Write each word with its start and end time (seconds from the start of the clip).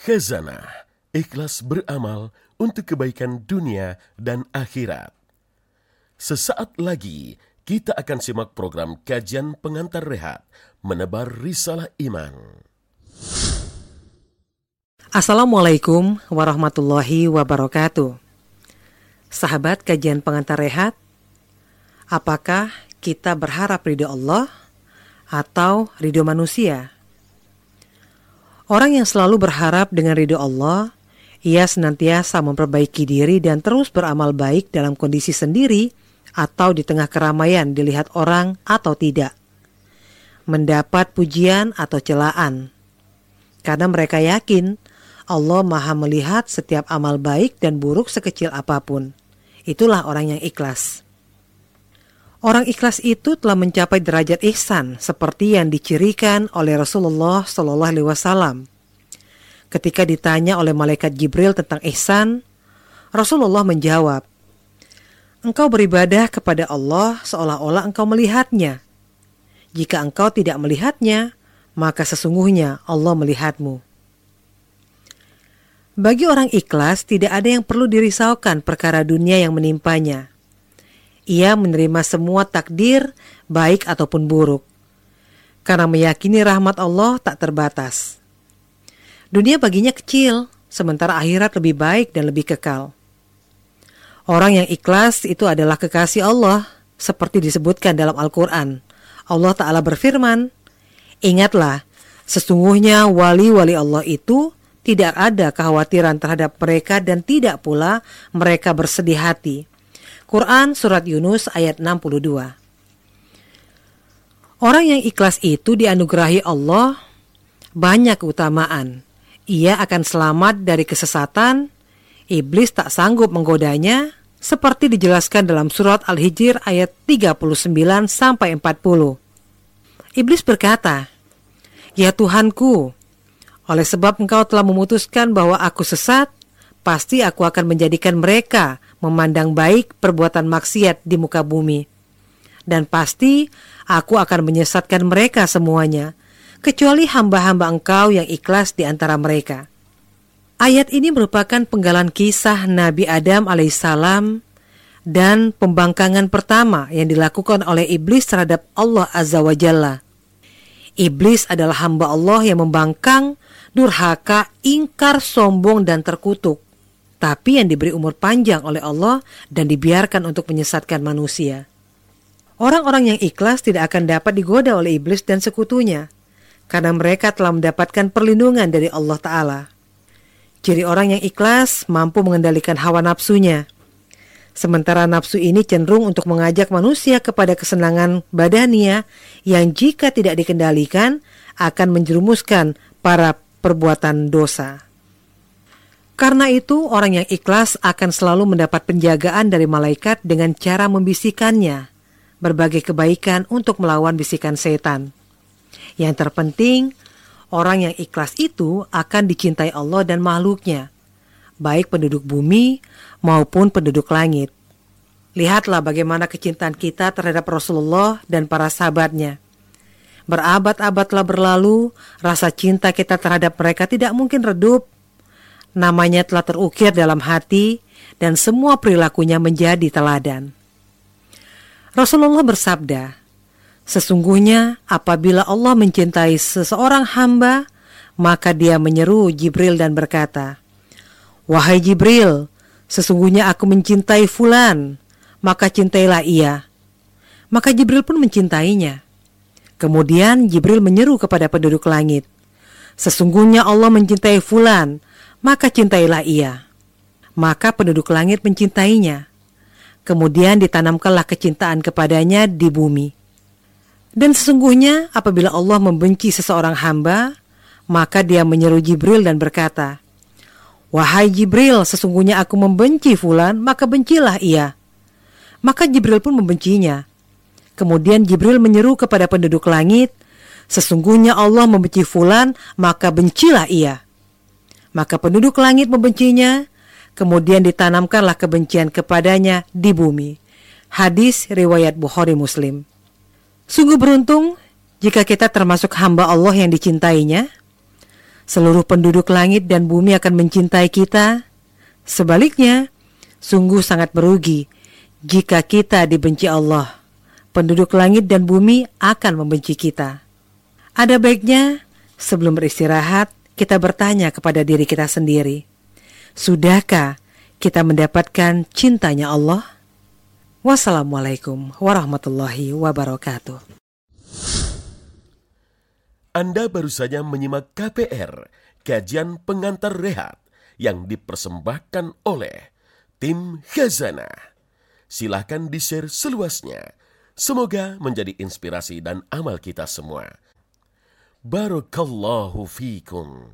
Khazanah, 0.00 0.88
ikhlas 1.12 1.60
beramal 1.60 2.32
untuk 2.56 2.88
kebaikan 2.88 3.44
dunia 3.44 4.00
dan 4.16 4.48
akhirat. 4.48 5.12
Sesaat 6.16 6.80
lagi 6.80 7.36
kita 7.68 7.92
akan 7.92 8.16
simak 8.16 8.56
program 8.56 8.96
kajian 9.04 9.60
pengantar 9.60 10.00
rehat, 10.00 10.40
menebar 10.80 11.28
risalah 11.28 11.92
iman. 12.00 12.32
Assalamualaikum 15.12 16.16
warahmatullahi 16.32 17.28
wabarakatuh. 17.28 18.16
Sahabat 19.28 19.84
kajian 19.84 20.24
pengantar 20.24 20.64
rehat, 20.64 20.96
apakah 22.08 22.72
kita 23.04 23.36
berharap 23.36 23.84
ridho 23.84 24.08
Allah 24.08 24.48
atau 25.28 25.92
ridho 26.00 26.24
manusia? 26.24 26.88
Orang 28.70 28.94
yang 28.94 29.02
selalu 29.02 29.50
berharap 29.50 29.90
dengan 29.90 30.14
ridho 30.14 30.38
Allah, 30.38 30.94
ia 31.42 31.66
senantiasa 31.66 32.38
memperbaiki 32.38 33.02
diri 33.02 33.42
dan 33.42 33.58
terus 33.58 33.90
beramal 33.90 34.30
baik 34.30 34.70
dalam 34.70 34.94
kondisi 34.94 35.34
sendiri 35.34 35.90
atau 36.38 36.70
di 36.70 36.86
tengah 36.86 37.10
keramaian 37.10 37.74
dilihat 37.74 38.14
orang 38.14 38.54
atau 38.62 38.94
tidak. 38.94 39.34
Mendapat 40.46 41.10
pujian 41.10 41.74
atau 41.74 41.98
celaan. 41.98 42.70
Karena 43.66 43.90
mereka 43.90 44.22
yakin 44.22 44.78
Allah 45.26 45.66
maha 45.66 45.98
melihat 45.98 46.46
setiap 46.46 46.86
amal 46.86 47.18
baik 47.18 47.58
dan 47.58 47.82
buruk 47.82 48.06
sekecil 48.06 48.54
apa 48.54 48.78
pun. 48.78 49.10
Itulah 49.66 50.06
orang 50.06 50.38
yang 50.38 50.40
ikhlas. 50.46 51.02
Orang 52.40 52.64
ikhlas 52.64 53.04
itu 53.04 53.36
telah 53.36 53.52
mencapai 53.52 54.00
derajat 54.00 54.40
ihsan 54.48 54.96
seperti 54.96 55.60
yang 55.60 55.68
dicirikan 55.68 56.48
oleh 56.56 56.72
Rasulullah 56.72 57.44
Shallallahu 57.44 57.92
Alaihi 57.92 58.08
Wasallam. 58.08 58.64
Ketika 59.68 60.08
ditanya 60.08 60.56
oleh 60.56 60.72
malaikat 60.72 61.12
Jibril 61.12 61.52
tentang 61.52 61.84
ihsan, 61.84 62.40
Rasulullah 63.12 63.60
menjawab, 63.60 64.24
"Engkau 65.44 65.68
beribadah 65.68 66.32
kepada 66.32 66.64
Allah 66.64 67.20
seolah-olah 67.28 67.84
engkau 67.84 68.08
melihatnya. 68.08 68.80
Jika 69.76 70.00
engkau 70.00 70.32
tidak 70.32 70.56
melihatnya, 70.56 71.36
maka 71.76 72.08
sesungguhnya 72.08 72.80
Allah 72.88 73.20
melihatmu." 73.20 73.84
Bagi 75.92 76.24
orang 76.24 76.48
ikhlas, 76.56 77.04
tidak 77.04 77.36
ada 77.36 77.52
yang 77.52 77.60
perlu 77.60 77.84
dirisaukan 77.84 78.64
perkara 78.64 79.04
dunia 79.04 79.36
yang 79.36 79.52
menimpanya 79.52 80.29
ia 81.28 81.56
menerima 81.56 82.00
semua 82.04 82.48
takdir, 82.48 83.12
baik 83.50 83.84
ataupun 83.84 84.24
buruk, 84.30 84.64
karena 85.62 85.84
meyakini 85.84 86.40
rahmat 86.40 86.80
Allah 86.80 87.20
tak 87.20 87.40
terbatas. 87.42 88.20
Dunia 89.30 89.60
baginya 89.60 89.94
kecil, 89.94 90.50
sementara 90.66 91.18
akhirat 91.20 91.54
lebih 91.60 91.74
baik 91.78 92.16
dan 92.16 92.26
lebih 92.30 92.50
kekal. 92.50 92.90
Orang 94.26 94.58
yang 94.58 94.68
ikhlas 94.70 95.26
itu 95.26 95.46
adalah 95.46 95.78
kekasih 95.78 96.26
Allah, 96.26 96.66
seperti 97.00 97.42
disebutkan 97.42 97.96
dalam 97.96 98.14
Al-Quran. 98.14 98.82
Allah 99.30 99.52
Ta'ala 99.54 99.80
berfirman, 99.80 100.50
Ingatlah, 101.20 101.86
sesungguhnya 102.26 103.06
wali-wali 103.06 103.74
Allah 103.76 104.02
itu 104.06 104.50
tidak 104.80 105.12
ada 105.14 105.52
kekhawatiran 105.52 106.16
terhadap 106.16 106.56
mereka 106.56 106.98
dan 106.98 107.20
tidak 107.20 107.60
pula 107.60 108.00
mereka 108.32 108.72
bersedih 108.72 109.20
hati 109.20 109.70
Quran 110.30 110.78
Surat 110.78 111.02
Yunus 111.10 111.50
ayat 111.50 111.82
62 111.82 112.54
Orang 114.62 114.84
yang 114.86 115.02
ikhlas 115.02 115.42
itu 115.42 115.74
dianugerahi 115.74 116.46
Allah 116.46 116.94
banyak 117.74 118.14
keutamaan. 118.14 119.02
Ia 119.50 119.82
akan 119.82 120.06
selamat 120.06 120.62
dari 120.62 120.86
kesesatan, 120.86 121.66
iblis 122.30 122.70
tak 122.70 122.94
sanggup 122.94 123.34
menggodanya, 123.34 124.14
seperti 124.38 124.86
dijelaskan 124.92 125.50
dalam 125.50 125.66
surat 125.72 126.06
Al-Hijr 126.06 126.62
ayat 126.62 126.94
39 127.10 128.06
sampai 128.06 128.54
40. 128.54 129.18
Iblis 130.14 130.46
berkata, 130.46 131.10
"Ya 131.98 132.14
Tuhanku, 132.14 132.92
oleh 133.66 133.86
sebab 133.86 134.20
Engkau 134.22 134.44
telah 134.44 134.62
memutuskan 134.62 135.32
bahwa 135.32 135.58
aku 135.58 135.82
sesat, 135.82 136.30
pasti 136.84 137.24
aku 137.24 137.48
akan 137.48 137.64
menjadikan 137.64 138.20
mereka 138.20 138.76
memandang 139.00 139.56
baik 139.56 139.96
perbuatan 139.98 140.46
maksiat 140.46 141.02
di 141.04 141.16
muka 141.16 141.40
bumi. 141.40 141.84
Dan 142.64 142.84
pasti 142.84 143.48
aku 143.88 144.20
akan 144.20 144.46
menyesatkan 144.46 145.08
mereka 145.08 145.48
semuanya, 145.48 146.12
kecuali 146.60 147.08
hamba-hamba 147.08 147.72
engkau 147.72 148.12
yang 148.12 148.28
ikhlas 148.28 148.76
di 148.76 148.84
antara 148.84 149.16
mereka. 149.16 149.66
Ayat 150.60 150.92
ini 150.92 151.08
merupakan 151.08 151.64
penggalan 151.64 152.12
kisah 152.12 152.68
Nabi 152.68 153.08
Adam 153.08 153.48
alaihissalam 153.48 154.44
dan 155.08 155.56
pembangkangan 155.56 156.28
pertama 156.28 156.84
yang 156.92 157.08
dilakukan 157.08 157.64
oleh 157.64 157.88
iblis 157.88 158.28
terhadap 158.28 158.68
Allah 158.76 159.08
Azza 159.16 159.40
wa 159.40 159.56
Jalla. 159.56 160.04
Iblis 161.00 161.48
adalah 161.48 161.80
hamba 161.80 162.12
Allah 162.12 162.44
yang 162.44 162.60
membangkang, 162.60 163.40
durhaka, 163.72 164.52
ingkar, 164.60 165.24
sombong, 165.24 165.88
dan 165.88 166.04
terkutuk 166.04 166.60
tapi 167.20 167.60
yang 167.60 167.68
diberi 167.68 167.92
umur 167.92 168.16
panjang 168.16 168.64
oleh 168.64 168.80
Allah 168.80 169.20
dan 169.52 169.68
dibiarkan 169.68 170.24
untuk 170.24 170.48
menyesatkan 170.48 171.04
manusia. 171.04 171.68
Orang-orang 172.56 173.14
yang 173.14 173.18
ikhlas 173.20 173.60
tidak 173.60 173.92
akan 173.92 174.08
dapat 174.08 174.32
digoda 174.36 174.76
oleh 174.76 174.96
iblis 174.96 175.20
dan 175.24 175.40
sekutunya, 175.44 176.08
karena 176.68 176.96
mereka 176.96 177.32
telah 177.32 177.52
mendapatkan 177.52 178.08
perlindungan 178.08 178.68
dari 178.72 178.88
Allah 178.88 179.18
Ta'ala. 179.20 179.60
Ciri 180.60 180.84
orang 180.84 181.16
yang 181.16 181.22
ikhlas 181.24 181.88
mampu 181.88 182.20
mengendalikan 182.20 182.76
hawa 182.76 183.00
nafsunya. 183.00 183.64
Sementara 184.52 185.08
nafsu 185.08 185.40
ini 185.40 185.64
cenderung 185.64 186.04
untuk 186.04 186.28
mengajak 186.28 186.68
manusia 186.68 187.16
kepada 187.16 187.56
kesenangan 187.56 188.20
badania 188.28 189.08
yang 189.40 189.72
jika 189.72 190.12
tidak 190.12 190.36
dikendalikan 190.36 191.24
akan 191.56 191.88
menjerumuskan 191.96 192.76
para 193.00 193.40
perbuatan 193.64 194.28
dosa. 194.28 194.89
Karena 196.20 196.52
itu, 196.52 196.84
orang 196.84 197.16
yang 197.16 197.26
ikhlas 197.32 197.80
akan 197.80 198.12
selalu 198.12 198.52
mendapat 198.52 198.84
penjagaan 198.84 199.48
dari 199.48 199.64
malaikat 199.64 200.20
dengan 200.20 200.52
cara 200.52 200.84
membisikannya 200.84 201.88
berbagai 202.44 202.92
kebaikan 202.92 203.48
untuk 203.48 203.80
melawan 203.80 204.20
bisikan 204.20 204.52
setan. 204.52 205.16
Yang 205.96 206.20
terpenting, 206.20 206.92
orang 207.48 207.88
yang 207.88 207.94
ikhlas 207.96 208.36
itu 208.36 208.84
akan 208.92 209.32
dicintai 209.32 209.72
Allah 209.72 210.04
dan 210.04 210.20
makhluknya, 210.20 210.92
baik 211.56 211.88
penduduk 211.88 212.20
bumi 212.20 212.84
maupun 213.24 213.72
penduduk 213.72 214.12
langit. 214.12 214.52
Lihatlah 215.32 215.80
bagaimana 215.80 216.28
kecintaan 216.28 216.76
kita 216.76 217.16
terhadap 217.16 217.48
Rasulullah 217.48 218.20
dan 218.28 218.44
para 218.44 218.68
sahabatnya. 218.68 219.40
Berabad-abad 220.28 221.06
telah 221.08 221.24
berlalu, 221.24 221.96
rasa 222.20 222.52
cinta 222.52 222.92
kita 222.92 223.16
terhadap 223.16 223.56
mereka 223.56 223.88
tidak 223.88 224.12
mungkin 224.12 224.44
redup 224.44 224.99
Namanya 225.70 226.26
telah 226.26 226.42
terukir 226.42 226.90
dalam 226.90 227.22
hati 227.22 227.78
dan 228.18 228.34
semua 228.34 228.78
perilakunya 228.78 229.38
menjadi 229.38 229.86
teladan. 229.88 230.50
Rasulullah 231.94 232.42
bersabda, 232.42 233.18
Sesungguhnya 233.90 234.78
apabila 234.86 235.42
Allah 235.42 235.74
mencintai 235.74 236.38
seseorang 236.38 237.02
hamba, 237.18 237.66
maka 238.14 238.54
dia 238.54 238.78
menyeru 238.78 239.34
Jibril 239.34 239.74
dan 239.74 239.98
berkata, 239.98 240.62
Wahai 241.50 241.82
Jibril, 241.82 242.46
sesungguhnya 242.86 243.50
aku 243.50 243.66
mencintai 243.66 244.30
Fulan, 244.30 245.02
maka 245.42 245.66
cintailah 245.66 246.22
ia. 246.22 246.70
Maka 247.50 247.74
Jibril 247.74 248.06
pun 248.06 248.22
mencintainya. 248.22 249.02
Kemudian 249.74 250.46
Jibril 250.46 250.78
menyeru 250.78 251.18
kepada 251.18 251.50
penduduk 251.50 251.82
langit, 251.90 252.22
Sesungguhnya 253.00 253.64
Allah 253.64 253.88
mencintai 253.88 254.44
Fulan, 254.44 255.00
maka 255.40 255.72
cintailah 255.72 256.24
ia. 256.24 256.68
Maka 257.36 257.72
penduduk 257.72 258.12
langit 258.12 258.44
mencintainya. 258.44 259.28
Kemudian 260.04 260.60
ditanamkanlah 260.60 261.24
kecintaan 261.28 261.84
kepadanya 261.84 262.48
di 262.48 262.68
bumi. 262.68 263.08
Dan 264.10 264.34
sesungguhnya 264.34 265.12
apabila 265.14 265.54
Allah 265.54 265.78
membenci 265.78 266.34
seseorang 266.34 266.74
hamba, 266.82 267.38
maka 267.86 268.26
dia 268.26 268.42
menyeru 268.42 268.82
Jibril 268.82 269.22
dan 269.22 269.38
berkata, 269.38 270.02
Wahai 270.90 271.30
Jibril, 271.30 271.86
sesungguhnya 271.86 272.42
aku 272.42 272.58
membenci 272.58 273.14
Fulan, 273.14 273.62
maka 273.62 273.86
bencilah 273.86 274.42
ia. 274.42 274.74
Maka 275.62 275.86
Jibril 275.86 276.18
pun 276.18 276.34
membencinya. 276.34 277.06
Kemudian 277.78 278.26
Jibril 278.26 278.58
menyeru 278.58 278.98
kepada 278.98 279.30
penduduk 279.30 279.70
langit, 279.70 280.10
Sesungguhnya 280.70 281.34
Allah 281.34 281.66
membenci 281.66 282.06
Fulan, 282.06 282.54
maka 282.78 283.10
bencilah 283.10 283.66
ia 283.66 284.06
maka 284.90 285.18
penduduk 285.18 285.58
langit 285.62 285.86
membencinya, 285.86 286.66
kemudian 287.14 287.62
ditanamkanlah 287.62 288.34
kebencian 288.38 288.90
kepadanya 288.90 289.68
di 289.70 289.94
bumi. 289.94 290.38
Hadis 290.90 291.46
riwayat 291.46 291.94
Bukhari 291.94 292.34
Muslim. 292.34 292.82
Sungguh 293.70 293.94
beruntung 293.94 294.58
jika 294.98 295.22
kita 295.22 295.46
termasuk 295.46 295.94
hamba 295.94 296.26
Allah 296.26 296.54
yang 296.54 296.70
dicintainya. 296.74 297.46
seluruh 298.50 298.82
penduduk 298.82 299.30
langit 299.30 299.70
dan 299.70 299.86
bumi 299.86 300.18
akan 300.18 300.34
mencintai 300.34 300.90
kita. 300.90 301.46
Sebaliknya, 302.02 302.90
sungguh 303.38 303.78
sangat 303.78 304.10
merugi 304.10 304.66
jika 305.22 305.62
kita 305.62 306.02
dibenci 306.10 306.50
Allah. 306.50 306.98
Penduduk 307.54 307.94
langit 307.94 308.26
dan 308.26 308.50
bumi 308.50 308.90
akan 308.98 309.46
membenci 309.46 309.78
kita. 309.78 310.26
Ada 310.98 311.22
baiknya 311.22 311.86
sebelum 312.18 312.58
beristirahat, 312.58 313.30
kita 313.60 313.76
bertanya 313.76 314.32
kepada 314.32 314.64
diri 314.64 314.88
kita 314.88 315.04
sendiri, 315.04 315.68
sudahkah 316.32 317.20
kita 317.60 317.84
mendapatkan 317.84 318.64
cintanya 318.72 319.36
Allah? 319.36 319.76
Wassalamualaikum 320.64 321.76
warahmatullahi 321.76 322.72
wabarakatuh. 322.72 323.60
Anda 326.32 326.72
baru 326.72 326.88
saja 326.88 327.20
menyimak 327.20 327.76
KPR, 327.76 328.48
kajian 328.80 329.36
pengantar 329.44 329.92
rehat, 329.92 330.40
yang 330.80 331.04
dipersembahkan 331.04 332.24
oleh 332.24 332.72
tim 333.20 333.60
Khazana. 333.60 334.56
Silahkan 335.04 335.68
di-share 335.68 336.08
seluasnya. 336.08 336.96
Semoga 337.36 338.00
menjadi 338.00 338.32
inspirasi 338.40 339.04
dan 339.04 339.20
amal 339.28 339.60
kita 339.60 339.84
semua. 339.84 340.40
بارك 341.44 341.98
الله 341.98 342.64
فيكم. 342.64 343.44